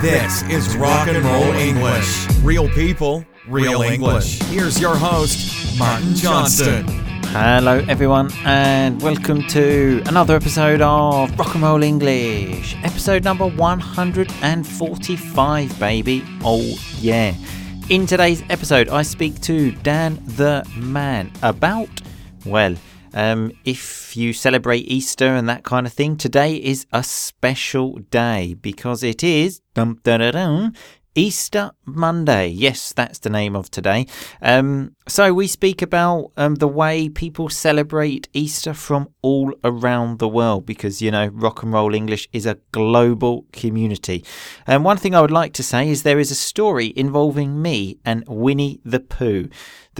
[0.00, 2.26] This is Rock and Roll English.
[2.42, 4.40] Real people, real English.
[4.44, 6.86] Here's your host, Martin Johnston.
[7.34, 15.78] Hello, everyone, and welcome to another episode of Rock and Roll English, episode number 145,
[15.78, 16.24] baby.
[16.42, 16.62] Oh,
[16.98, 17.34] yeah.
[17.90, 21.90] In today's episode, I speak to Dan the Man about,
[22.46, 22.74] well,
[23.14, 28.54] um, if you celebrate Easter and that kind of thing, today is a special day
[28.54, 30.00] because it is dum,
[31.14, 32.48] Easter Monday.
[32.48, 34.06] Yes, that's the name of today.
[34.40, 40.28] Um, so we speak about um, the way people celebrate Easter from all around the
[40.28, 44.24] world because, you know, rock and roll English is a global community.
[44.66, 47.98] And one thing I would like to say is there is a story involving me
[48.04, 49.48] and Winnie the Pooh.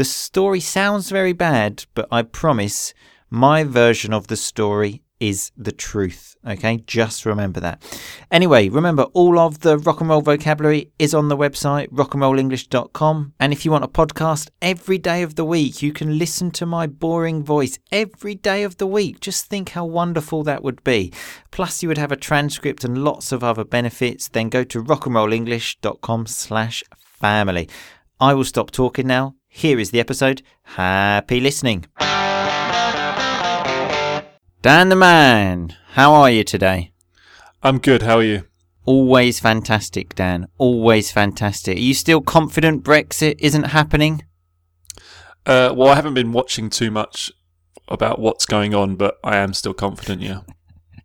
[0.00, 2.94] The story sounds very bad, but I promise
[3.28, 6.36] my version of the story is the truth.
[6.42, 7.82] Okay, just remember that.
[8.30, 13.34] Anyway, remember all of the rock and roll vocabulary is on the website rockandrollenglish.com.
[13.38, 16.64] And if you want a podcast every day of the week, you can listen to
[16.64, 19.20] my boring voice every day of the week.
[19.20, 21.12] Just think how wonderful that would be.
[21.50, 24.28] Plus, you would have a transcript and lots of other benefits.
[24.28, 26.82] Then go to rockandrollenglish.com slash
[27.20, 27.68] family.
[28.18, 29.34] I will stop talking now.
[29.52, 30.42] Here is the episode.
[30.62, 31.86] Happy listening.
[34.62, 36.92] Dan the Man, how are you today?
[37.60, 38.02] I'm good.
[38.02, 38.44] How are you?
[38.84, 40.46] Always fantastic, Dan.
[40.56, 41.78] Always fantastic.
[41.78, 44.24] Are you still confident Brexit isn't happening?
[45.44, 47.32] Uh, well, I haven't been watching too much
[47.88, 50.22] about what's going on, but I am still confident.
[50.22, 50.42] Yeah.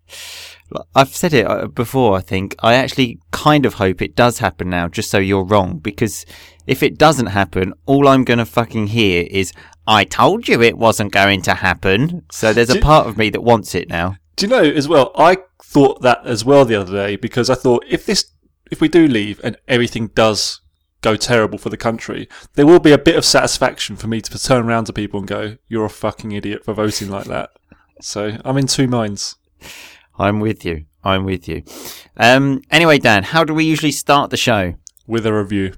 [0.96, 2.56] I've said it uh, before, I think.
[2.60, 5.78] I actually kind of hope it does happen now, just so you're wrong.
[5.78, 6.26] Because
[6.66, 9.54] if it doesn't happen, all I'm going to fucking hear is,
[9.86, 12.26] I told you it wasn't going to happen.
[12.32, 14.16] So there's a part of me that wants it now.
[14.36, 15.12] Do you know as well?
[15.16, 18.32] I thought that as well the other day because I thought if this,
[18.72, 20.62] if we do leave and everything does
[21.02, 24.40] go terrible for the country, there will be a bit of satisfaction for me to
[24.40, 27.52] turn around to people and go, "You're a fucking idiot for voting like that."
[28.02, 29.36] So I'm in two minds.
[30.18, 30.86] I'm with you.
[31.04, 31.64] I'm with you.
[32.18, 34.74] Um, anyway, Dan, how do we usually start the show?
[35.08, 35.74] With a review,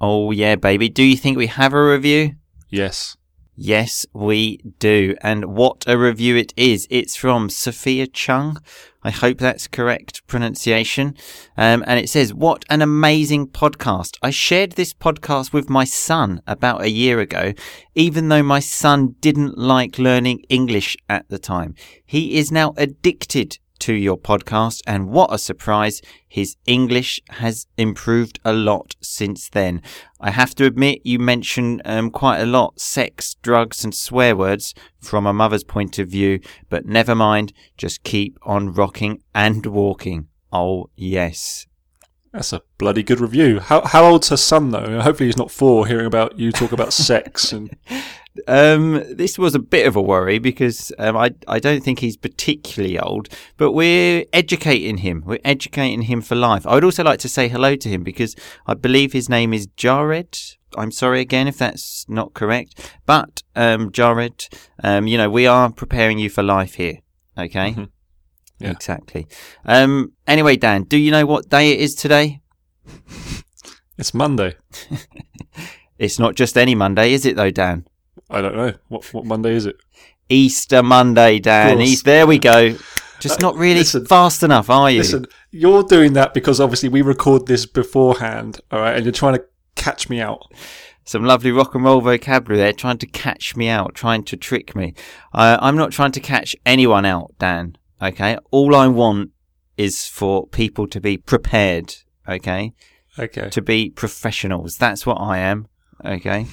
[0.00, 0.88] Oh, yeah, baby.
[0.90, 2.34] Do you think we have a review?
[2.68, 3.16] yes.
[3.58, 5.16] Yes, we do.
[5.22, 6.86] And what a review it is.
[6.90, 8.58] It's from Sophia Chung.
[9.02, 11.16] I hope that's correct pronunciation.
[11.56, 14.18] Um, and it says, What an amazing podcast.
[14.20, 17.54] I shared this podcast with my son about a year ago,
[17.94, 21.74] even though my son didn't like learning English at the time.
[22.04, 26.00] He is now addicted to your podcast, and what a surprise!
[26.28, 29.82] His English has improved a lot since then.
[30.20, 34.74] I have to admit, you mention um, quite a lot sex, drugs, and swear words
[35.00, 40.28] from a mother's point of view, but never mind, just keep on rocking and walking.
[40.52, 41.66] Oh, yes.
[42.32, 43.60] That's a bloody good review.
[43.60, 45.00] How how old's her son though?
[45.00, 47.76] Hopefully he's not four, hearing about you talk about sex and
[48.46, 52.16] Um, this was a bit of a worry because um, I I don't think he's
[52.18, 55.22] particularly old, but we're educating him.
[55.24, 56.66] We're educating him for life.
[56.66, 59.66] I would also like to say hello to him because I believe his name is
[59.76, 60.36] Jared.
[60.76, 64.46] I'm sorry again if that's not correct, but um, Jared,
[64.84, 66.98] um, you know we are preparing you for life here.
[67.38, 67.72] Okay.
[67.72, 67.88] Mhm.
[68.58, 68.70] Yeah.
[68.70, 69.26] Exactly.
[69.64, 70.12] Um.
[70.26, 72.40] Anyway, Dan, do you know what day it is today?
[73.98, 74.54] it's Monday.
[75.98, 77.86] It's not just any Monday, is it though, Dan?
[78.28, 79.76] I don't know what what Monday is it.
[80.28, 81.80] Easter Monday, Dan.
[81.80, 82.76] East, there we go.
[83.18, 84.04] Just Uh, not really listen.
[84.04, 84.98] fast enough, are you?
[84.98, 89.36] Listen, you're doing that because obviously we record this beforehand, all right, and you're trying
[89.36, 89.44] to
[89.74, 90.42] catch me out.
[91.04, 94.76] Some lovely rock and roll vocabulary there, trying to catch me out, trying to trick
[94.76, 94.92] me.
[95.32, 97.76] Uh, I'm not trying to catch anyone out, Dan.
[98.00, 98.38] Okay.
[98.50, 99.30] All I want
[99.76, 101.94] is for people to be prepared.
[102.28, 102.72] Okay.
[103.18, 103.48] Okay.
[103.50, 104.76] To be professionals.
[104.76, 105.68] That's what I am.
[106.04, 106.46] Okay.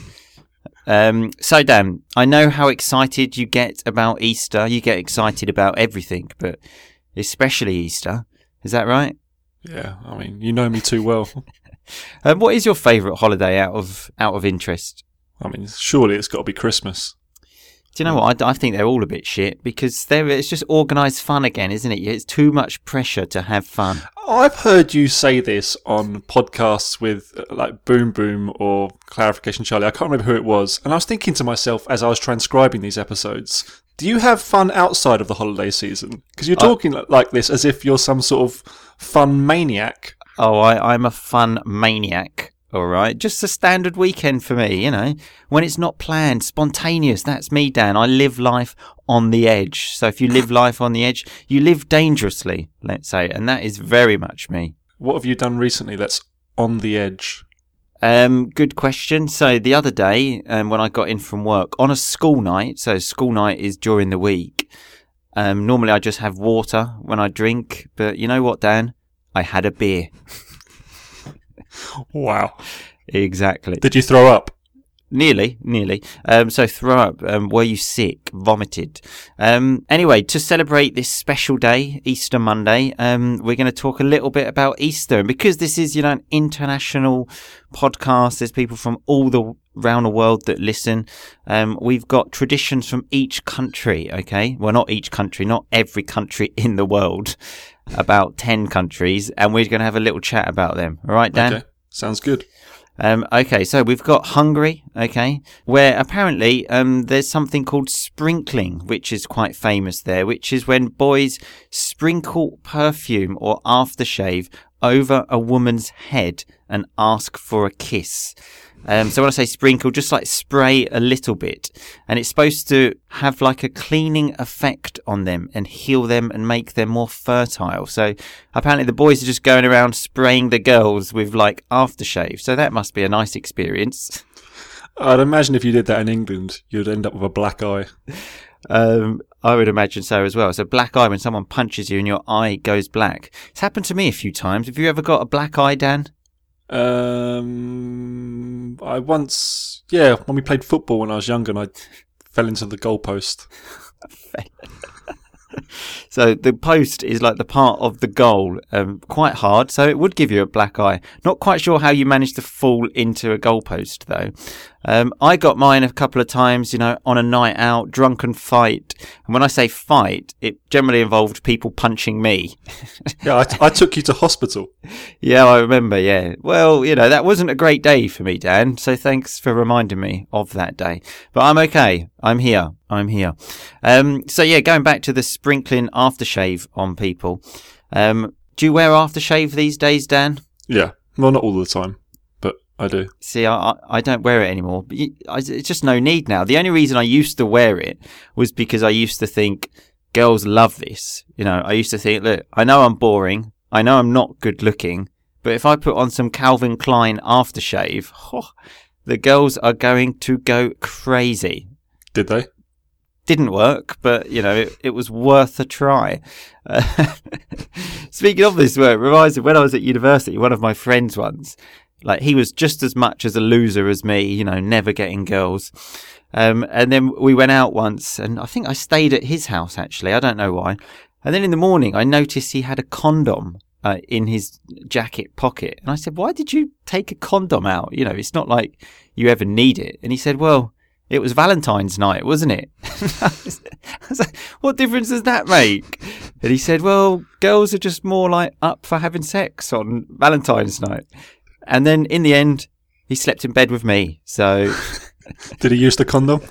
[0.86, 4.68] Um, so, Dan, I know how excited you get about Easter.
[4.68, 6.60] You get excited about everything, but
[7.16, 8.26] especially Easter.
[8.64, 9.16] Is that right?
[9.64, 11.30] Yeah, I mean, you know me too well.
[12.24, 15.04] Um, what is your favourite holiday out of out of interest?
[15.42, 17.16] I mean, surely it's got to be Christmas.
[17.96, 18.42] Do you know what?
[18.42, 21.72] I, I think they're all a bit shit because they're, it's just organised fun again,
[21.72, 22.00] isn't it?
[22.00, 24.02] It's too much pressure to have fun.
[24.28, 29.86] I've heard you say this on podcasts with uh, like Boom Boom or Clarification Charlie.
[29.86, 30.80] I can't remember who it was.
[30.84, 34.42] And I was thinking to myself as I was transcribing these episodes, do you have
[34.42, 36.24] fun outside of the holiday season?
[36.32, 38.62] Because you're talking li- like this as if you're some sort of
[38.98, 40.16] fun maniac.
[40.40, 42.53] Oh, I, I'm a fun maniac.
[42.74, 45.14] All right, just a standard weekend for me, you know.
[45.50, 47.22] When it's not planned, spontaneous.
[47.22, 47.96] That's me, Dan.
[47.96, 48.76] I live life
[49.08, 49.90] on the edge.
[49.90, 52.70] So if you live life on the edge, you live dangerously.
[52.82, 54.74] Let's say, and that is very much me.
[54.98, 56.24] What have you done recently that's
[56.58, 57.46] on the edge?
[58.02, 59.28] Um, good question.
[59.28, 62.80] So the other day, um, when I got in from work on a school night,
[62.80, 64.68] so school night is during the week.
[65.36, 68.96] Um, normally I just have water when I drink, but you know what, Dan?
[69.36, 70.10] I had a beer.
[72.12, 72.58] Wow.
[73.08, 73.76] Exactly.
[73.76, 74.52] Did you throw up?
[75.12, 76.02] Nearly, nearly.
[76.26, 77.22] Um, so throw up.
[77.22, 78.32] Um, were you sick?
[78.34, 79.00] Vomited.
[79.38, 84.04] Um, anyway, to celebrate this special day, Easter Monday, um, we're going to talk a
[84.04, 85.20] little bit about Easter.
[85.20, 87.30] And because this is, you know, an international
[87.76, 91.08] podcast, there's people from all the around the world that listen.
[91.48, 94.12] Um, we've got traditions from each country.
[94.12, 97.36] Okay, well, not each country, not every country in the world.
[97.96, 101.00] About ten countries, and we're going to have a little chat about them.
[101.08, 101.54] All right, Dan.
[101.54, 101.66] Okay.
[101.90, 102.46] Sounds good.
[103.00, 109.12] Um, okay, so we've got Hungary, okay, where apparently um, there's something called sprinkling, which
[109.12, 111.40] is quite famous there, which is when boys
[111.72, 114.50] sprinkle perfume or aftershave
[114.84, 118.36] over a woman's head and ask for a kiss.
[118.86, 121.70] Um, so when I say sprinkle, just like spray a little bit,
[122.08, 126.48] and it's supposed to have like a cleaning effect on them and heal them and
[126.48, 127.86] make them more fertile.
[127.86, 128.14] So
[128.54, 132.42] apparently the boys are just going around spraying the girls with like aftershave.
[132.42, 134.24] So that must be a nice experience.
[134.98, 137.86] I'd imagine if you did that in England, you'd end up with a black eye.
[138.70, 140.54] Um, I would imagine so as well.
[140.54, 143.34] So black eye when someone punches you and your eye goes black.
[143.50, 144.68] It's happened to me a few times.
[144.68, 146.08] Have you ever got a black eye, Dan?
[146.74, 151.68] Um, I once, yeah, when we played football when I was younger, and I
[152.32, 153.48] fell into the goalpost.
[156.10, 159.72] So the post is like the part of the goal, um, quite hard.
[159.72, 161.02] So it would give you a black eye.
[161.26, 164.32] Not quite sure how you managed to fall into a goalpost though.
[164.86, 168.34] Um, I got mine a couple of times, you know, on a night out, drunken
[168.34, 168.94] fight.
[169.26, 172.58] And when I say fight, it generally involved people punching me.
[173.24, 174.68] Yeah, I, I took you to hospital.
[175.22, 175.98] yeah, I remember.
[175.98, 176.36] Yeah.
[176.42, 178.78] Well, you know, that wasn't a great day for me, Dan.
[178.78, 181.02] So thanks for reminding me of that day.
[181.32, 182.10] But I'm okay.
[182.22, 182.72] I'm here.
[182.90, 183.34] I'm here.
[183.82, 187.42] Um, so yeah, going back to the sprinkling aftershave on people.
[187.94, 190.40] Um, do you wear aftershave these days, Dan?
[190.68, 191.98] Yeah, well, not all the time,
[192.80, 193.08] I do.
[193.20, 194.84] See, I, I- don't wear it anymore.
[194.84, 196.44] But you- I, it's just no need now.
[196.44, 197.98] The only reason I used to wear it
[198.36, 199.70] was because I used to think
[200.14, 201.24] girls love this.
[201.38, 203.52] You know, I used to think, look, I know I'm boring.
[203.72, 205.10] I know I'm not good looking.
[205.44, 208.50] But if I put on some Calvin Klein aftershave, oh,
[209.06, 211.68] the girls are going to go crazy.
[212.14, 212.46] Did they?
[213.26, 216.22] Didn't work, but you know, it, it was worth a try.
[216.66, 217.14] Uh,
[218.12, 221.18] speaking of this work, reminds me when I was at university, one of my friends
[221.18, 221.56] once,
[222.04, 225.26] like he was just as much as a loser as me, you know, never getting
[225.26, 225.72] girls.
[226.34, 229.78] Um, and then we went out once, and I think I stayed at his house
[229.78, 230.14] actually.
[230.14, 230.78] I don't know why.
[231.24, 235.36] And then in the morning, I noticed he had a condom uh, in his jacket
[235.36, 237.90] pocket, and I said, "Why did you take a condom out?
[237.92, 238.82] You know, it's not like
[239.16, 240.74] you ever need it." And he said, "Well."
[241.10, 242.72] It was Valentine's night, wasn't it?
[244.62, 246.02] What difference does that make?
[246.42, 250.80] And he said, well, girls are just more like up for having sex on Valentine's
[250.80, 251.06] night.
[251.68, 252.68] And then in the end,
[253.06, 254.22] he slept in bed with me.
[254.26, 254.74] So
[255.60, 256.42] Did he use the condom?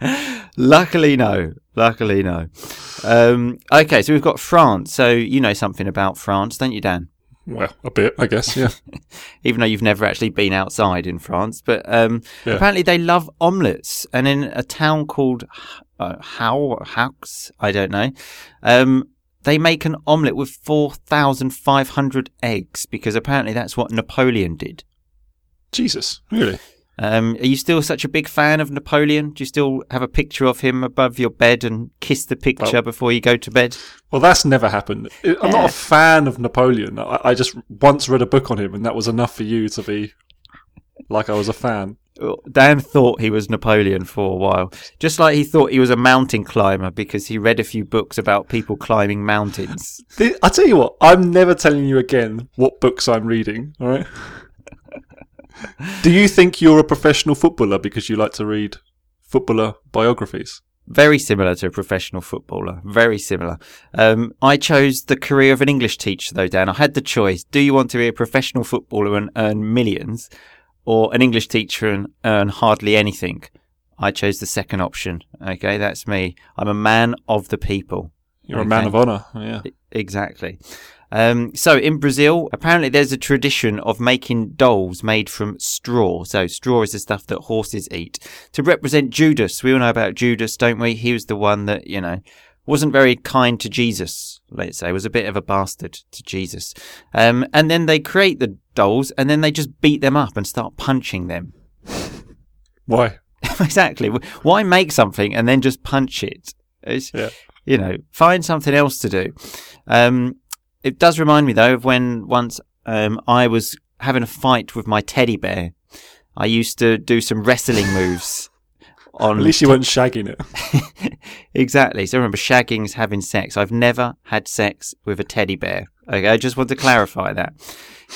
[0.56, 1.52] luckily, no.
[1.74, 2.46] Luckily, no.
[3.04, 4.92] Um, okay, so we've got France.
[4.92, 7.08] So you know something about France, don't you, Dan?
[7.46, 8.56] Well, a bit, I guess.
[8.56, 8.70] Yeah.
[9.44, 11.62] even though you've never actually been outside in France.
[11.64, 12.54] But um, Yeah.
[12.54, 14.06] apparently they love omelets.
[14.12, 15.44] And in a town called
[16.00, 18.10] uh, How Haux, I don't know,
[18.62, 19.08] um,
[19.46, 24.82] they make an omelette with 4,500 eggs because apparently that's what Napoleon did.
[25.70, 26.58] Jesus, really?
[26.98, 29.30] Um, are you still such a big fan of Napoleon?
[29.30, 32.72] Do you still have a picture of him above your bed and kiss the picture
[32.72, 33.76] Well- before you go to bed?
[34.10, 35.10] Well, that's never happened.
[35.22, 36.98] I- I'm not a fan of Napoleon.
[36.98, 39.68] I, I just once read a book on him, and that was enough for you
[39.68, 40.12] to be
[41.08, 41.98] like I was a fan.
[42.50, 45.96] Dan thought he was Napoleon for a while, just like he thought he was a
[45.96, 50.02] mountain climber because he read a few books about people climbing mountains.
[50.42, 53.74] I tell you what, I'm never telling you again what books I'm reading.
[53.80, 54.06] All right.
[56.02, 58.76] Do you think you're a professional footballer because you like to read
[59.22, 60.62] footballer biographies?
[60.88, 62.80] Very similar to a professional footballer.
[62.84, 63.58] Very similar.
[63.94, 66.68] Um, I chose the career of an English teacher, though, Dan.
[66.68, 67.42] I had the choice.
[67.42, 70.30] Do you want to be a professional footballer and earn millions,
[70.86, 73.44] or an English teacher and earn hardly anything?
[73.98, 75.22] I chose the second option.
[75.46, 76.34] Okay, that's me.
[76.56, 78.12] I'm a man of the people.
[78.42, 79.24] You're a man of honour.
[79.34, 79.62] Yeah.
[79.90, 80.58] Exactly.
[81.12, 86.24] Um, so in Brazil, apparently there's a tradition of making dolls made from straw.
[86.24, 88.18] So straw is the stuff that horses eat
[88.52, 89.62] to represent Judas.
[89.62, 90.94] We all know about Judas, don't we?
[90.94, 92.20] He was the one that, you know,
[92.66, 96.74] wasn't very kind to Jesus, let's say, was a bit of a bastard to Jesus.
[97.14, 100.46] Um, and then they create the dolls and then they just beat them up and
[100.46, 101.52] start punching them.
[102.86, 103.18] Why?
[103.60, 104.08] exactly.
[104.42, 106.54] Why make something and then just punch it?
[106.82, 107.30] It's, Yeah.
[107.64, 109.32] You know, find something else to do.
[109.88, 110.36] Um,
[110.84, 114.86] it does remind me though of when once um, I was having a fight with
[114.86, 115.72] my teddy bear.
[116.36, 118.50] I used to do some wrestling moves.
[119.14, 120.38] On At least you weren't shagging it.
[121.60, 122.06] exactly.
[122.06, 123.56] So remember, shagging's having sex.
[123.56, 125.86] I've never had sex with a teddy bear.
[126.08, 127.54] Okay, I just want to clarify that.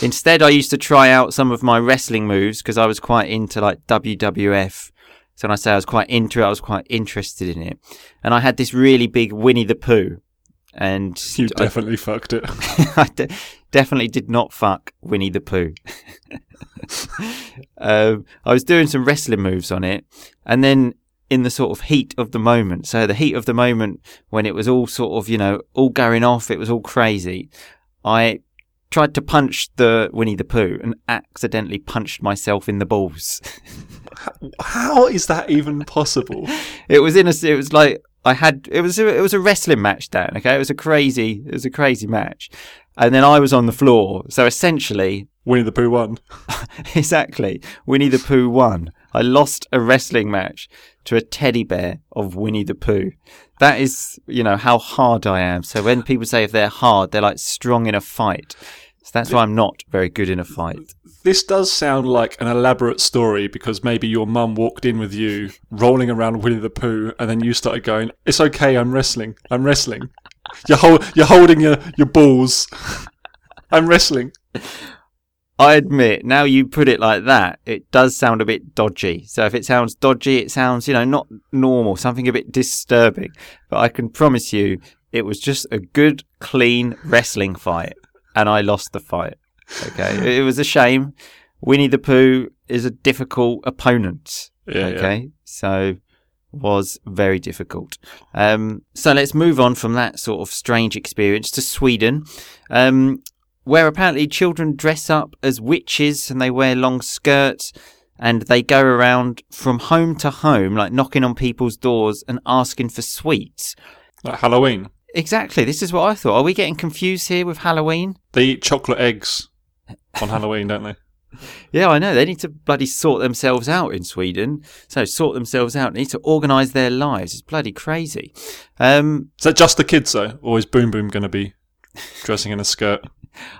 [0.02, 3.28] Instead, I used to try out some of my wrestling moves because I was quite
[3.28, 4.92] into like WWF.
[5.34, 7.78] So when I say I was quite into it, I was quite interested in it.
[8.22, 10.18] And I had this really big Winnie the Pooh.
[10.74, 12.44] And You I- definitely fucked it.
[12.96, 13.28] I de-
[13.72, 15.72] definitely did not fuck Winnie the Pooh.
[17.78, 20.04] um, I was doing some wrestling moves on it,
[20.46, 20.94] and then
[21.30, 24.44] in the sort of heat of the moment, so the heat of the moment when
[24.44, 27.48] it was all sort of, you know, all going off, it was all crazy.
[28.04, 28.40] I
[28.90, 33.40] tried to punch the Winnie the Pooh and accidentally punched myself in the balls.
[34.60, 36.46] How is that even possible?
[36.88, 39.40] it was in a, it was like I had, it was, a, it was a
[39.40, 40.32] wrestling match, Dan.
[40.36, 42.50] Okay, it was a crazy, it was a crazy match,
[42.98, 44.24] and then I was on the floor.
[44.28, 46.18] So essentially, Winnie the Pooh won.
[46.94, 47.62] exactly.
[47.86, 48.92] Winnie the Pooh won.
[49.12, 50.68] I lost a wrestling match
[51.04, 53.12] to a teddy bear of Winnie the Pooh.
[53.58, 55.62] That is, you know, how hard I am.
[55.62, 58.56] So when people say if they're hard, they're like strong in a fight.
[59.02, 60.94] So that's why I'm not very good in a fight.
[61.24, 65.50] This does sound like an elaborate story because maybe your mum walked in with you
[65.70, 69.36] rolling around Winnie the Pooh and then you started going, It's okay, I'm wrestling.
[69.50, 70.10] I'm wrestling.
[70.68, 72.68] You're, you're holding your, your balls.
[73.72, 74.32] I'm wrestling.
[75.60, 79.24] I admit, now you put it like that, it does sound a bit dodgy.
[79.26, 83.30] So if it sounds dodgy, it sounds, you know, not normal, something a bit disturbing.
[83.68, 84.80] But I can promise you,
[85.12, 87.94] it was just a good, clean wrestling fight.
[88.34, 89.34] And I lost the fight.
[89.88, 90.38] Okay.
[90.38, 91.14] it was a shame.
[91.60, 94.50] Winnie the Pooh is a difficult opponent.
[94.66, 94.96] Yeah, yeah.
[94.96, 95.30] okay.
[95.44, 95.96] So
[96.52, 97.98] was very difficult.
[98.34, 102.24] Um, so let's move on from that sort of strange experience to Sweden.
[102.70, 103.22] Um,
[103.64, 107.72] where apparently children dress up as witches and they wear long skirts
[108.18, 112.90] and they go around from home to home, like knocking on people's doors and asking
[112.90, 113.74] for sweets.
[114.22, 114.90] Like Halloween.
[115.14, 115.64] Exactly.
[115.64, 116.36] This is what I thought.
[116.36, 118.16] Are we getting confused here with Halloween?
[118.32, 119.48] They eat chocolate eggs
[120.20, 120.94] on Halloween, don't they?
[121.70, 122.12] Yeah, I know.
[122.12, 124.64] They need to bloody sort themselves out in Sweden.
[124.88, 125.94] So sort themselves out.
[125.94, 127.32] They need to organise their lives.
[127.32, 128.34] It's bloody crazy.
[128.80, 130.40] Um, Is that just the kids, though?
[130.42, 131.54] Or is Boom Boom going to be
[132.24, 133.04] dressing in a skirt?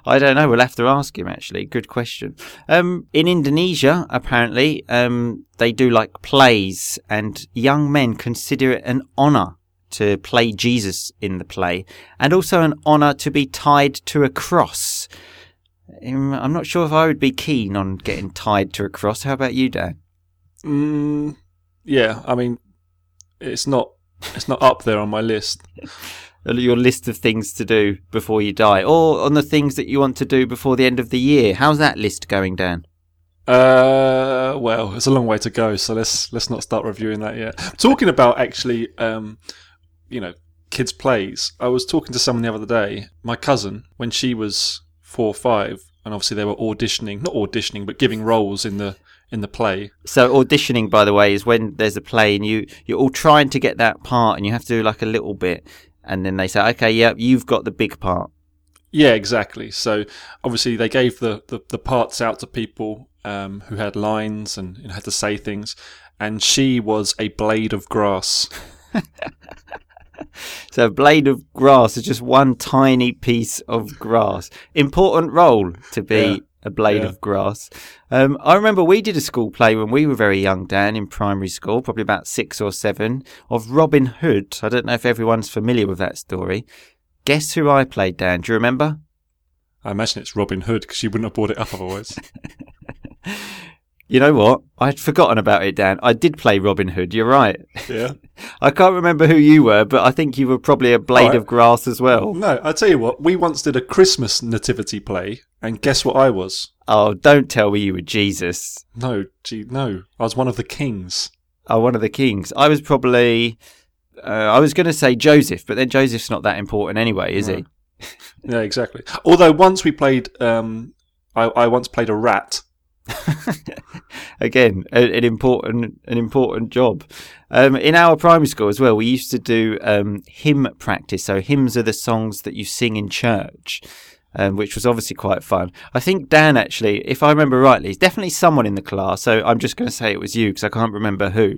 [0.05, 0.49] I don't know.
[0.49, 1.29] We'll have to ask him.
[1.29, 2.37] Actually, good question.
[2.69, 9.03] Um, in Indonesia, apparently, um, they do like plays, and young men consider it an
[9.17, 9.57] honour
[9.91, 11.85] to play Jesus in the play,
[12.19, 15.09] and also an honour to be tied to a cross.
[16.07, 19.25] Um, I'm not sure if I would be keen on getting tied to a cross.
[19.25, 19.99] How about you, Dan?
[20.65, 21.37] Mm,
[21.85, 22.59] yeah, I mean,
[23.41, 23.93] it's not
[24.35, 25.63] it's not up there on my list.
[26.45, 30.01] Your list of things to do before you die, or on the things that you
[30.01, 31.55] want to do before the end of the year.
[31.55, 32.87] How's that list going, Dan?
[33.47, 37.37] Uh, well, it's a long way to go, so let's let's not start reviewing that
[37.37, 37.59] yet.
[37.79, 39.39] Talking about actually, um,
[40.09, 40.35] you know,
[40.71, 41.53] kids' plays.
[41.61, 43.07] I was talking to someone the other day.
[43.23, 47.85] My cousin, when she was four or five, and obviously they were auditioning, not auditioning,
[47.85, 48.97] but giving roles in the
[49.31, 49.91] in the play.
[50.07, 53.51] So auditioning, by the way, is when there's a play and you you're all trying
[53.51, 55.67] to get that part, and you have to do like a little bit,
[56.05, 58.31] and then they say, okay, yeah, you've got the big part.
[58.91, 59.71] Yeah, exactly.
[59.71, 60.05] So
[60.43, 64.91] obviously they gave the, the, the parts out to people um, who had lines and
[64.91, 65.77] had to say things,
[66.19, 68.49] and she was a blade of grass.
[70.71, 74.51] So a blade of grass is just one tiny piece of grass.
[74.75, 76.37] Important role to be Yeah.
[76.63, 77.09] A blade Yeah.
[77.09, 77.71] of grass.
[78.11, 81.07] Um, I remember we did a school play when we were very young, Dan, in
[81.07, 84.59] primary school, probably about six or seven, of Robin Hood.
[84.63, 86.67] I don't know if everyone's familiar with that story.
[87.25, 88.41] Guess who I played, Dan?
[88.43, 88.99] Do you remember?
[89.85, 92.19] I imagine it's Robin Hood because you wouldn't have brought it up otherwise.
[94.11, 94.63] You know what?
[94.77, 96.01] I'd forgotten about it, Dan.
[96.03, 97.15] I did play Robin Hood.
[97.15, 97.61] You're right.
[97.89, 98.15] yeah.
[98.61, 101.37] I can't remember who you were, but I think you were probably a blade Alright.
[101.37, 102.35] of grass as well.
[102.35, 103.23] No, I tell you what.
[103.23, 106.73] We once did a Christmas nativity play, and guess what I was?
[106.89, 108.85] Oh, don't tell me you were Jesus.
[108.97, 110.03] No, gee, no.
[110.19, 111.31] I was one of the kings.
[111.69, 112.53] Oh, one of the kings.
[112.57, 113.61] I was probably.
[114.21, 117.47] Uh, I was going to say Joseph, but then Joseph's not that important anyway, is
[117.47, 117.65] he?
[118.43, 119.05] Yeah, exactly.
[119.25, 120.95] Although once we played, um,
[121.37, 122.63] I, I once played a rat
[124.41, 127.05] Again, a, an important an important job.
[127.51, 131.25] Um, in our primary school as well, we used to do um, hymn practice.
[131.25, 133.83] So hymns are the songs that you sing in church.
[134.33, 135.73] Um, which was obviously quite fun.
[135.93, 139.23] I think Dan actually, if I remember rightly, is definitely someone in the class.
[139.23, 141.55] So I'm just going to say it was you because I can't remember who.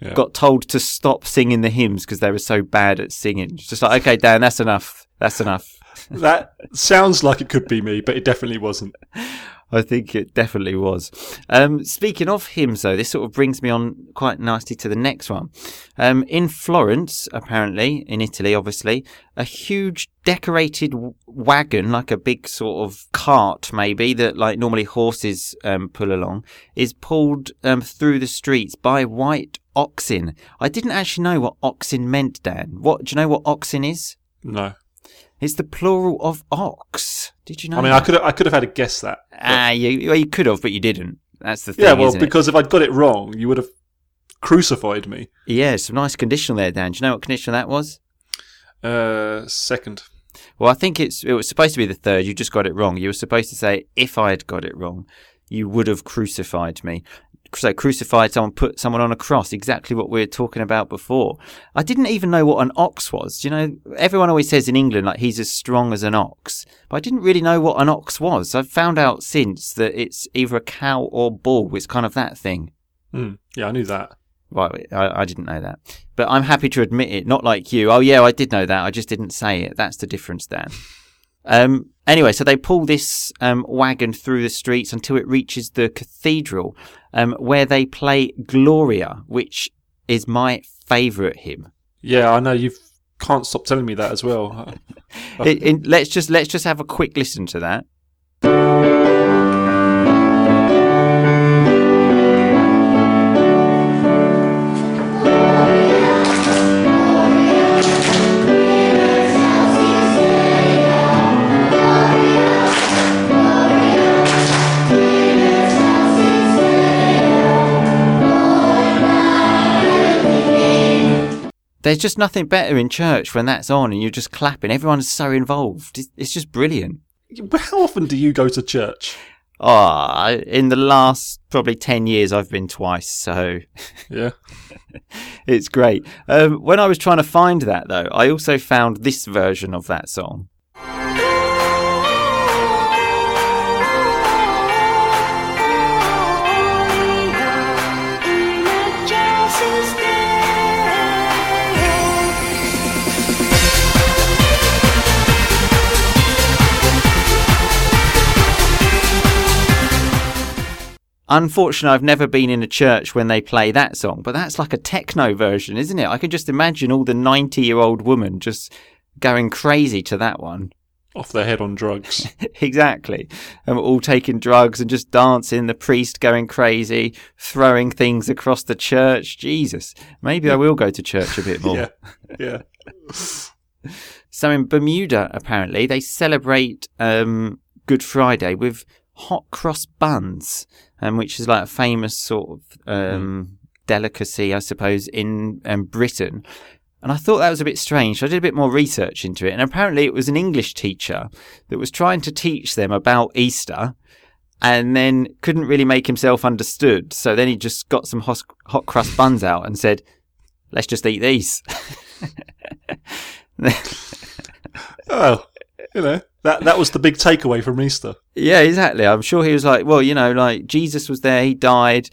[0.00, 0.14] Yeah.
[0.14, 3.50] Got told to stop singing the hymns because they were so bad at singing.
[3.52, 5.06] It's just like, okay, Dan, that's enough.
[5.18, 5.70] That's enough.
[6.10, 8.94] That sounds like it could be me, but it definitely wasn't.
[9.72, 11.10] I think it definitely was.
[11.48, 14.96] Um, speaking of hymns, though, this sort of brings me on quite nicely to the
[14.96, 15.50] next one.
[15.98, 19.04] Um, in Florence, apparently, in Italy, obviously,
[19.36, 24.84] a huge decorated w- wagon, like a big sort of cart, maybe, that like normally
[24.84, 26.44] horses um, pull along,
[26.76, 30.34] is pulled um, through the streets by white oxen.
[30.60, 32.76] I didn't actually know what oxen meant, Dan.
[32.80, 34.16] What do you know what oxen is?
[34.42, 34.74] No.
[35.40, 37.32] It's the plural of ox.
[37.44, 37.78] Did you know?
[37.78, 39.18] I mean, I could have, I could have had a guess that.
[39.40, 41.18] Ah, you, well, you could have, but you didn't.
[41.40, 41.84] That's the thing.
[41.84, 42.24] yeah, well, isn't it?
[42.24, 43.68] because if I'd got it wrong, you would have
[44.40, 45.28] crucified me.
[45.46, 46.92] yeah, some nice conditional there, Dan.
[46.92, 48.00] Do you know what conditional that was?
[48.82, 50.02] Uh, second.
[50.58, 52.24] Well, I think it's it was supposed to be the third.
[52.24, 52.96] You just got it wrong.
[52.96, 55.06] You were supposed to say, "If I had got it wrong,
[55.48, 57.02] you would have crucified me."
[57.56, 59.52] So crucified someone, put someone on a cross.
[59.52, 61.38] Exactly what we were talking about before.
[61.74, 63.44] I didn't even know what an ox was.
[63.44, 66.96] You know, everyone always says in England like he's as strong as an ox, but
[66.96, 68.54] I didn't really know what an ox was.
[68.54, 71.74] I've found out since that it's either a cow or bull.
[71.74, 72.72] It's kind of that thing.
[73.12, 73.34] Hmm.
[73.56, 74.16] Yeah, I knew that.
[74.50, 75.80] Right, I, I didn't know that.
[76.14, 77.90] But I'm happy to admit it, not like you.
[77.90, 78.84] Oh, yeah, I did know that.
[78.84, 79.76] I just didn't say it.
[79.76, 80.68] That's the difference, Dan.
[81.44, 85.88] Um, anyway, so they pull this um, wagon through the streets until it reaches the
[85.88, 86.76] cathedral,
[87.14, 89.70] um, where they play Gloria, which
[90.06, 91.68] is my favourite hymn.
[92.02, 92.70] Yeah, I know you
[93.18, 94.74] can't stop telling me that as well.
[95.40, 98.93] It- it- let's just let's just have a quick listen to that.
[121.84, 124.70] There's just nothing better in church when that's on and you're just clapping.
[124.70, 125.98] Everyone's so involved.
[126.16, 127.00] It's, just brilliant.
[127.52, 129.18] How often do you go to church?
[129.60, 133.60] Ah, in the last probably 10 years, I've been twice, so
[134.08, 134.30] Yeah.
[135.46, 136.06] it's great.
[136.26, 139.86] Um, when I was trying to find that, though, I also found this version of
[139.88, 140.48] that song.
[161.36, 164.72] Unfortunately, I've never been in a church when they play that song, but that's like
[164.72, 166.06] a techno version, isn't it?
[166.06, 168.72] I can just imagine all the 90 year old woman just
[169.18, 170.72] going crazy to that one.
[171.16, 172.32] Off their head on drugs.
[172.60, 173.28] exactly.
[173.66, 178.62] And we're all taking drugs and just dancing, the priest going crazy, throwing things across
[178.62, 179.36] the church.
[179.36, 179.92] Jesus.
[180.22, 181.76] Maybe I will go to church a bit more.
[181.76, 181.88] yeah.
[182.38, 182.62] Yeah.
[184.30, 190.66] So in Bermuda, apparently, they celebrate um, Good Friday with hot cross buns,
[191.04, 196.44] um, which is like a famous sort of um, delicacy, I suppose, in um, Britain.
[197.02, 198.18] And I thought that was a bit strange.
[198.18, 199.52] So I did a bit more research into it.
[199.52, 201.28] And apparently, it was an English teacher
[201.68, 203.94] that was trying to teach them about Easter
[204.62, 207.12] and then couldn't really make himself understood.
[207.12, 210.00] So then he just got some hot, hot crust buns out and said,
[210.72, 211.62] let's just eat these.
[215.10, 215.44] Oh,
[215.94, 218.14] you know that that was the big takeaway from Easter.
[218.34, 219.06] Yeah, exactly.
[219.06, 222.10] I'm sure he was like, well, you know, like Jesus was there, he died,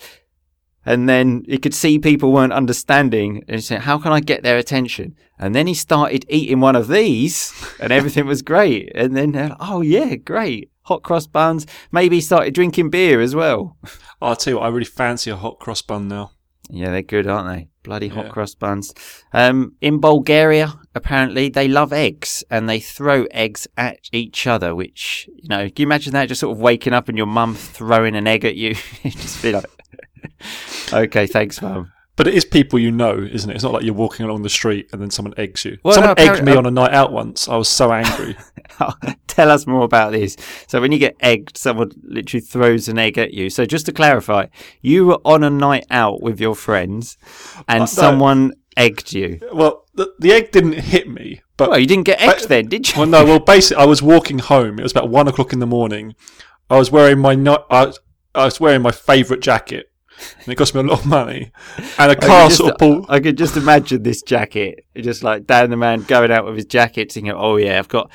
[0.85, 4.43] and then he could see people weren't understanding, and he said, "How can I get
[4.43, 8.91] their attention?" And then he started eating one of these, and everything was great.
[8.95, 11.65] And then, like, oh yeah, great, hot cross buns.
[11.91, 13.77] Maybe he started drinking beer as well.
[14.21, 16.31] Oh, I'll tell you what, I really fancy a hot cross bun now.
[16.73, 17.67] Yeah, they're good, aren't they?
[17.84, 18.31] Bloody hot Yeah.
[18.31, 18.93] cross buns.
[19.34, 25.29] Um, in Bulgaria, apparently, they love eggs and they throw eggs at each other, which,
[25.36, 26.29] you know, can you imagine that?
[26.29, 28.75] Just sort of waking up and your mum throwing an egg at you?
[29.03, 29.65] Just be like,
[30.93, 31.91] okay, thanks, mum.
[32.21, 33.55] But it is people you know, isn't it?
[33.55, 35.79] It's not like you're walking along the street and then someone eggs you.
[35.84, 37.47] Well, someone no, egged me on a night out once.
[37.47, 38.38] I was so angry.
[38.79, 38.93] Oh,
[39.27, 40.38] tell us more about this.
[40.67, 43.49] So, when you get egged, someone literally throws an egg at you.
[43.49, 44.45] So, just to clarify,
[44.81, 47.17] you were on a night out with your friends
[47.67, 47.86] and uh, no.
[47.86, 49.39] someone egged you.
[49.51, 52.67] well, the, the egg didn't hit me, but Well, you didn't get egged But- then,
[52.67, 52.99] did you?
[52.99, 53.25] well, no.
[53.25, 54.77] Well, basically, I was walking home.
[54.79, 56.13] It was about one o'clock in the morning.
[56.69, 57.62] I was wearing my night.
[57.69, 57.93] I,
[58.36, 59.90] I was wearing my favourite jacket,
[60.39, 61.51] and it cost me a lot of money.
[61.97, 63.05] And a car just- sort of pulled.
[63.10, 66.65] I could just imagine this jacket, just like Dan the man going out with his
[66.65, 68.10] jacket, thinking, "Oh yeah, I've got,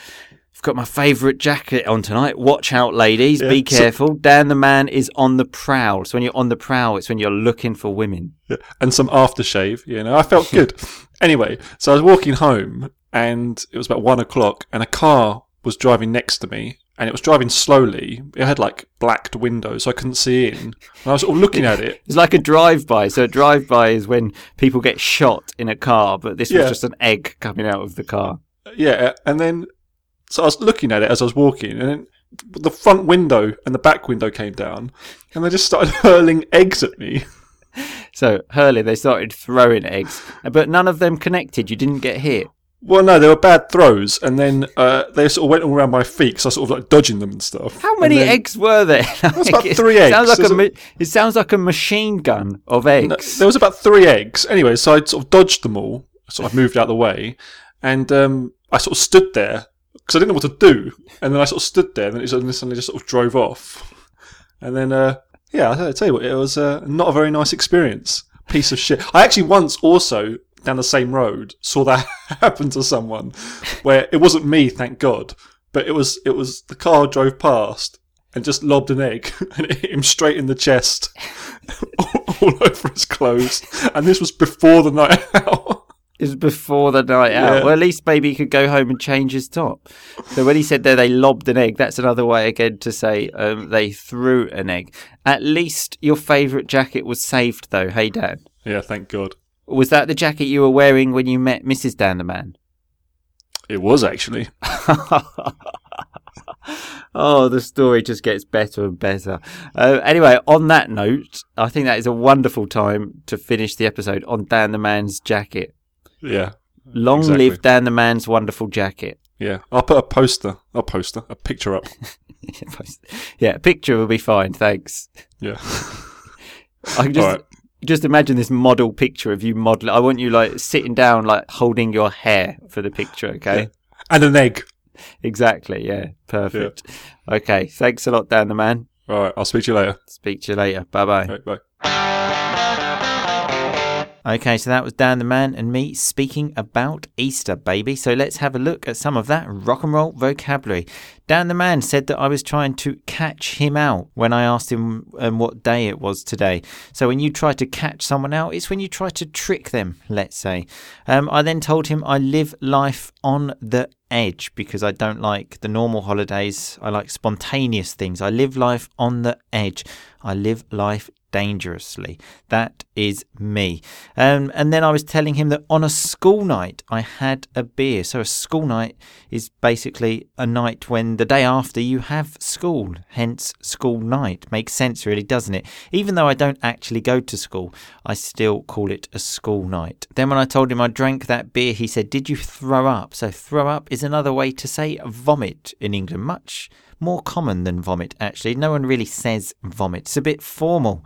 [0.55, 2.39] I've got my favourite jacket on tonight.
[2.39, 6.05] Watch out, ladies, Yeah, be so- careful." Dan the man is on the prowl.
[6.05, 8.33] So when you're on the prowl, it's when you're looking for women.
[8.81, 9.87] and some aftershave.
[9.87, 10.73] You know, I felt good.
[11.21, 15.43] anyway, so I was walking home, and it was about one o'clock, and a car
[15.65, 18.23] was driving next to me, and it was driving slowly.
[18.37, 20.57] It had like blacked windows, so I couldn't see in.
[20.57, 20.75] And
[21.07, 22.03] I was sort of looking at it.
[22.07, 23.09] It's like a drive-by.
[23.09, 26.85] So a drive-by is when people get shot in a car, but this was just
[26.85, 28.41] an egg coming out of the car.
[28.77, 29.67] Yeah, and then
[30.31, 32.07] so I was looking at it as I was walking, and then
[32.51, 34.91] the front window and the back window came down,
[35.35, 37.25] and they just started hurling eggs at me.
[38.13, 41.71] So Hurley, they started throwing eggs, but none of them connected.
[41.71, 42.49] You didn't get hit.
[42.83, 45.91] Well, no, they were bad throws, and then uh, they sort of went all around
[45.91, 47.81] my feet, so I sort of like dodging them and stuff.
[47.81, 49.05] How many then- eggs were there?
[49.37, 50.39] was about It three Sounds eggs.
[50.41, 53.39] like a, ma- it sounds like a machine gun of No, eggs.
[53.39, 54.47] there was about three eggs.
[54.47, 56.07] Anyway, so I sort of dodged them all.
[56.29, 57.37] Sort of moved out of the way,
[57.83, 60.93] and um, I sort of stood there because I didn't know what to do.
[61.23, 63.07] And then I sort of stood there, and then it suddenly suddenly just sort of
[63.09, 63.95] drove off.
[64.61, 65.17] And then, uh,
[65.53, 68.25] yeah, I tell you what, it was uh, not a very nice experience.
[68.49, 69.03] Piece of shit.
[69.15, 72.07] I actually once also down the same road saw that
[72.41, 73.33] happen to someone,
[73.83, 75.35] where it wasn't me, thank God,
[75.73, 77.99] but it was it was the car drove past
[78.35, 81.17] and just lobbed an egg and it hit him straight in the chest,
[82.43, 83.63] all over his clothes.
[83.95, 85.85] And this was before the night out.
[86.19, 87.57] It was before the night out.
[87.57, 87.65] Yeah.
[87.65, 89.89] Well, at least maybe he could go home and change his top.
[90.29, 93.29] So when he said there they lobbed an egg, that's another way again to say
[93.31, 94.95] um, they threw an egg.
[95.27, 97.91] At least your favourite jacket was saved, though.
[97.91, 98.39] Hey, Dan.
[98.65, 99.35] yeah, thank God.
[99.67, 101.97] Was that the jacket you were wearing when you met Mrs.
[101.97, 102.57] Dan the man?
[103.69, 104.49] It was actually.
[107.15, 109.41] oh, the story just gets better and better.
[109.75, 113.87] Uh, anyway, on that note, I think that is a wonderful time to finish the
[113.87, 115.75] episode on Dan the Man's jacket.
[116.21, 116.53] Yeah.
[116.85, 117.51] Long Exactly.
[117.51, 119.19] live Dan the Man's wonderful jacket.
[119.39, 119.59] Yeah.
[119.73, 121.87] I'll put a poster, a poster, a picture up.
[123.39, 125.09] yeah, a picture will be fine, thanks.
[125.41, 125.57] Yeah.
[126.99, 127.43] I can just right.
[127.87, 129.91] Just imagine this model picture of you model.
[129.91, 133.29] I want you like sitting down, like holding your hair for the picture.
[133.37, 133.67] Okay, Yeah.
[134.11, 134.63] And an egg.
[135.23, 135.87] exactly.
[135.87, 136.83] Yeah, perfect.
[137.31, 138.87] Okay, thanks a lot, Dan the Man.
[139.09, 139.33] All right.
[139.37, 139.99] I'll speak to you later.
[140.09, 140.85] Speak to you later.
[140.91, 141.23] Bye bye.
[141.23, 141.45] All right,
[141.83, 142.16] bye.
[144.27, 147.95] Okay, so that was Dan the Man and me speaking about Easter, baby.
[147.95, 150.85] So let's have a look at some of that rock and roll vocabulary.
[151.29, 154.73] Dan the Man said that I was trying to catch him out when I asked
[154.73, 156.63] him um, what day it was today.
[156.93, 160.01] So when you try to catch someone out, it's when you try to trick them,
[160.09, 160.67] let's say.
[161.07, 165.61] Um, I then told him I live life on the edge because I don't like
[165.61, 166.81] the normal holidays.
[166.83, 168.21] I like spontaneous things.
[168.21, 169.85] I live life on the edge.
[170.21, 172.19] I live life dangerously.
[172.49, 173.83] That is me.
[174.17, 177.63] Um, and then I was telling him that on a school night I had a
[177.63, 178.05] beer.
[178.05, 178.97] So a school night
[179.31, 184.47] is basically a night when the day after you have school, hence school night.
[184.51, 185.67] Makes sense, really, doesn't it?
[185.93, 190.07] Even though I don't actually go to school, I still call it a school night.
[190.15, 193.15] Then when I told him I drank that beer, he said, Did you throw up?
[193.15, 196.25] So throw up is another way to say vomit in England.
[196.25, 198.55] Much more common than vomit, actually.
[198.55, 200.03] No one really says vomit.
[200.03, 201.05] It's a bit formal,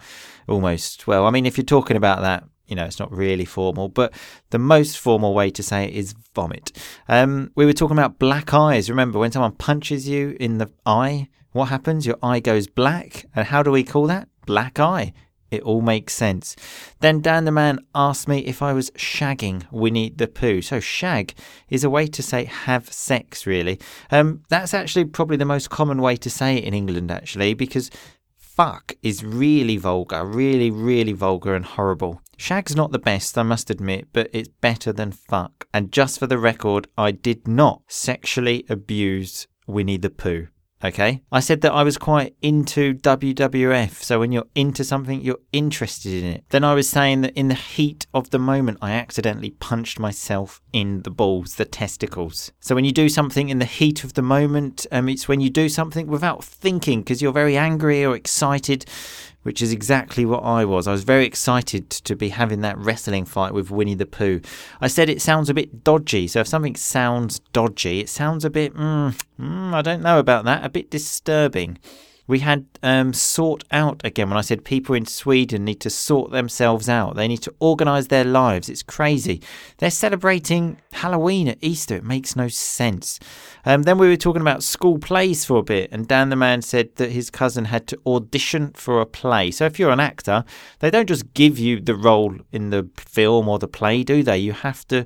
[0.48, 1.06] almost.
[1.06, 4.14] Well, I mean, if you're talking about that, you know, it's not really formal, but
[4.50, 6.70] the most formal way to say it is vomit.
[7.08, 8.88] Um, we were talking about black eyes.
[8.88, 12.06] Remember, when someone punches you in the eye, what happens?
[12.06, 13.26] Your eye goes black.
[13.34, 14.28] And how do we call that?
[14.46, 15.12] Black eye.
[15.50, 16.54] It all makes sense.
[17.00, 20.62] Then Dan the man asked me if I was shagging Winnie the Pooh.
[20.62, 21.34] So shag
[21.68, 23.80] is a way to say have sex, really.
[24.10, 27.90] Um, that's actually probably the most common way to say it in England, actually, because
[28.36, 32.20] fuck is really vulgar, really, really vulgar and horrible.
[32.36, 35.66] Shag's not the best, I must admit, but it's better than fuck.
[35.74, 40.48] And just for the record, I did not sexually abuse Winnie the Pooh.
[40.82, 41.22] Okay.
[41.30, 44.02] I said that I was quite into WWF.
[44.02, 46.44] So when you're into something, you're interested in it.
[46.48, 50.62] Then I was saying that in the heat of the moment, I accidentally punched myself
[50.72, 52.50] in the balls, the testicles.
[52.60, 55.50] So when you do something in the heat of the moment, um, it's when you
[55.50, 58.86] do something without thinking because you're very angry or excited
[59.42, 60.86] which is exactly what I was.
[60.86, 64.40] I was very excited to be having that wrestling fight with Winnie the Pooh.
[64.80, 68.50] I said it sounds a bit dodgy, so if something sounds dodgy, it sounds a
[68.50, 71.78] bit, mm, mm, I don't know about that, a bit disturbing.
[72.30, 76.30] We had um, sort out again when I said people in Sweden need to sort
[76.30, 77.16] themselves out.
[77.16, 78.68] They need to organise their lives.
[78.68, 79.42] It's crazy.
[79.78, 81.96] They're celebrating Halloween at Easter.
[81.96, 83.18] It makes no sense.
[83.64, 86.62] Um, then we were talking about school plays for a bit, and Dan the man
[86.62, 89.50] said that his cousin had to audition for a play.
[89.50, 90.44] So if you're an actor,
[90.78, 94.38] they don't just give you the role in the film or the play, do they?
[94.38, 95.04] You have to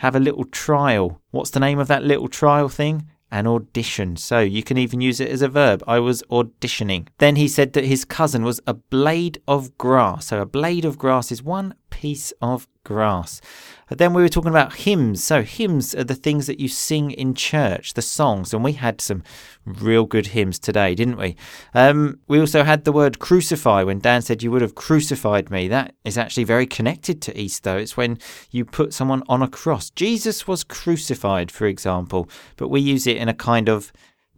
[0.00, 1.22] have a little trial.
[1.30, 3.08] What's the name of that little trial thing?
[3.30, 4.16] An audition.
[4.16, 5.82] So you can even use it as a verb.
[5.86, 7.08] I was auditioning.
[7.18, 10.26] Then he said that his cousin was a blade of grass.
[10.26, 13.40] So a blade of grass is one piece of grass.
[13.88, 15.24] Then we were talking about hymns.
[15.24, 19.00] So, hymns are the things that you sing in church, the songs, and we had
[19.00, 19.22] some
[19.64, 21.36] real good hymns today, didn't we?
[21.72, 25.68] Um, we also had the word crucify when Dan said, You would have crucified me.
[25.68, 27.78] That is actually very connected to Easter.
[27.78, 28.18] It's when
[28.50, 29.88] you put someone on a cross.
[29.88, 33.90] Jesus was crucified, for example, but we use it in a kind of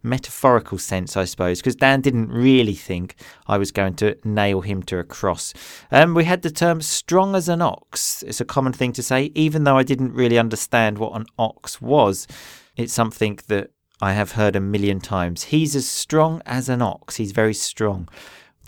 [0.03, 3.15] metaphorical sense, I suppose, because Dan didn't really think
[3.47, 5.53] I was going to nail him to a cross.
[5.91, 8.23] Um, we had the term strong as an ox.
[8.23, 11.81] It's a common thing to say, even though I didn't really understand what an ox
[11.81, 12.27] was.
[12.75, 15.45] It's something that I have heard a million times.
[15.45, 17.17] He's as strong as an ox.
[17.17, 18.07] He's very strong.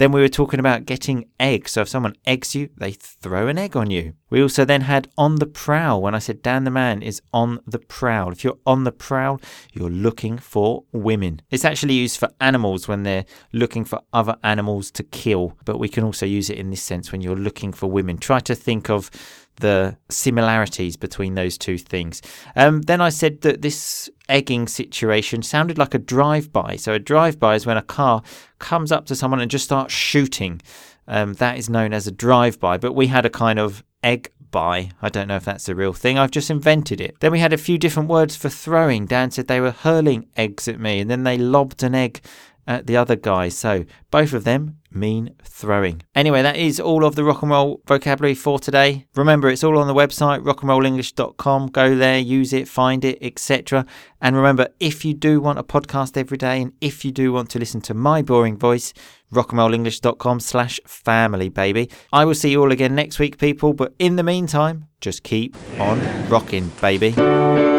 [0.01, 1.73] Then we were talking about getting eggs.
[1.73, 4.15] So if someone eggs you, they throw an egg on you.
[4.31, 7.59] We also then had on the prowl when I said Dan the man is on
[7.67, 8.31] the prowl.
[8.31, 9.39] If you're on the prowl,
[9.73, 11.43] you're looking for women.
[11.51, 15.87] It's actually used for animals when they're looking for other animals to kill, but we
[15.87, 18.17] can also use it in this sense when you're looking for women.
[18.17, 19.11] Try to think of
[19.57, 22.21] the similarities between those two things.
[22.55, 26.75] Um, then I said that this egging situation sounded like a drive by.
[26.75, 28.23] So, a drive by is when a car
[28.59, 30.61] comes up to someone and just starts shooting.
[31.07, 34.31] Um, that is known as a drive by, but we had a kind of egg
[34.51, 34.91] by.
[35.01, 36.17] I don't know if that's a real thing.
[36.17, 37.19] I've just invented it.
[37.19, 39.05] Then we had a few different words for throwing.
[39.05, 42.21] Dan said they were hurling eggs at me, and then they lobbed an egg
[42.67, 43.49] at the other guy.
[43.49, 46.01] So both of them mean throwing.
[46.15, 49.07] Anyway, that is all of the rock and roll vocabulary for today.
[49.15, 51.67] Remember, it's all on the website, rockandrollenglish.com.
[51.67, 53.85] Go there, use it, find it, etc.
[54.21, 57.49] And remember, if you do want a podcast every day and if you do want
[57.51, 58.93] to listen to my boring voice,
[59.33, 61.89] rockandrollenglish.com slash family, baby.
[62.11, 63.73] I will see you all again next week, people.
[63.73, 65.99] But in the meantime, just keep on
[66.29, 67.70] rocking, baby.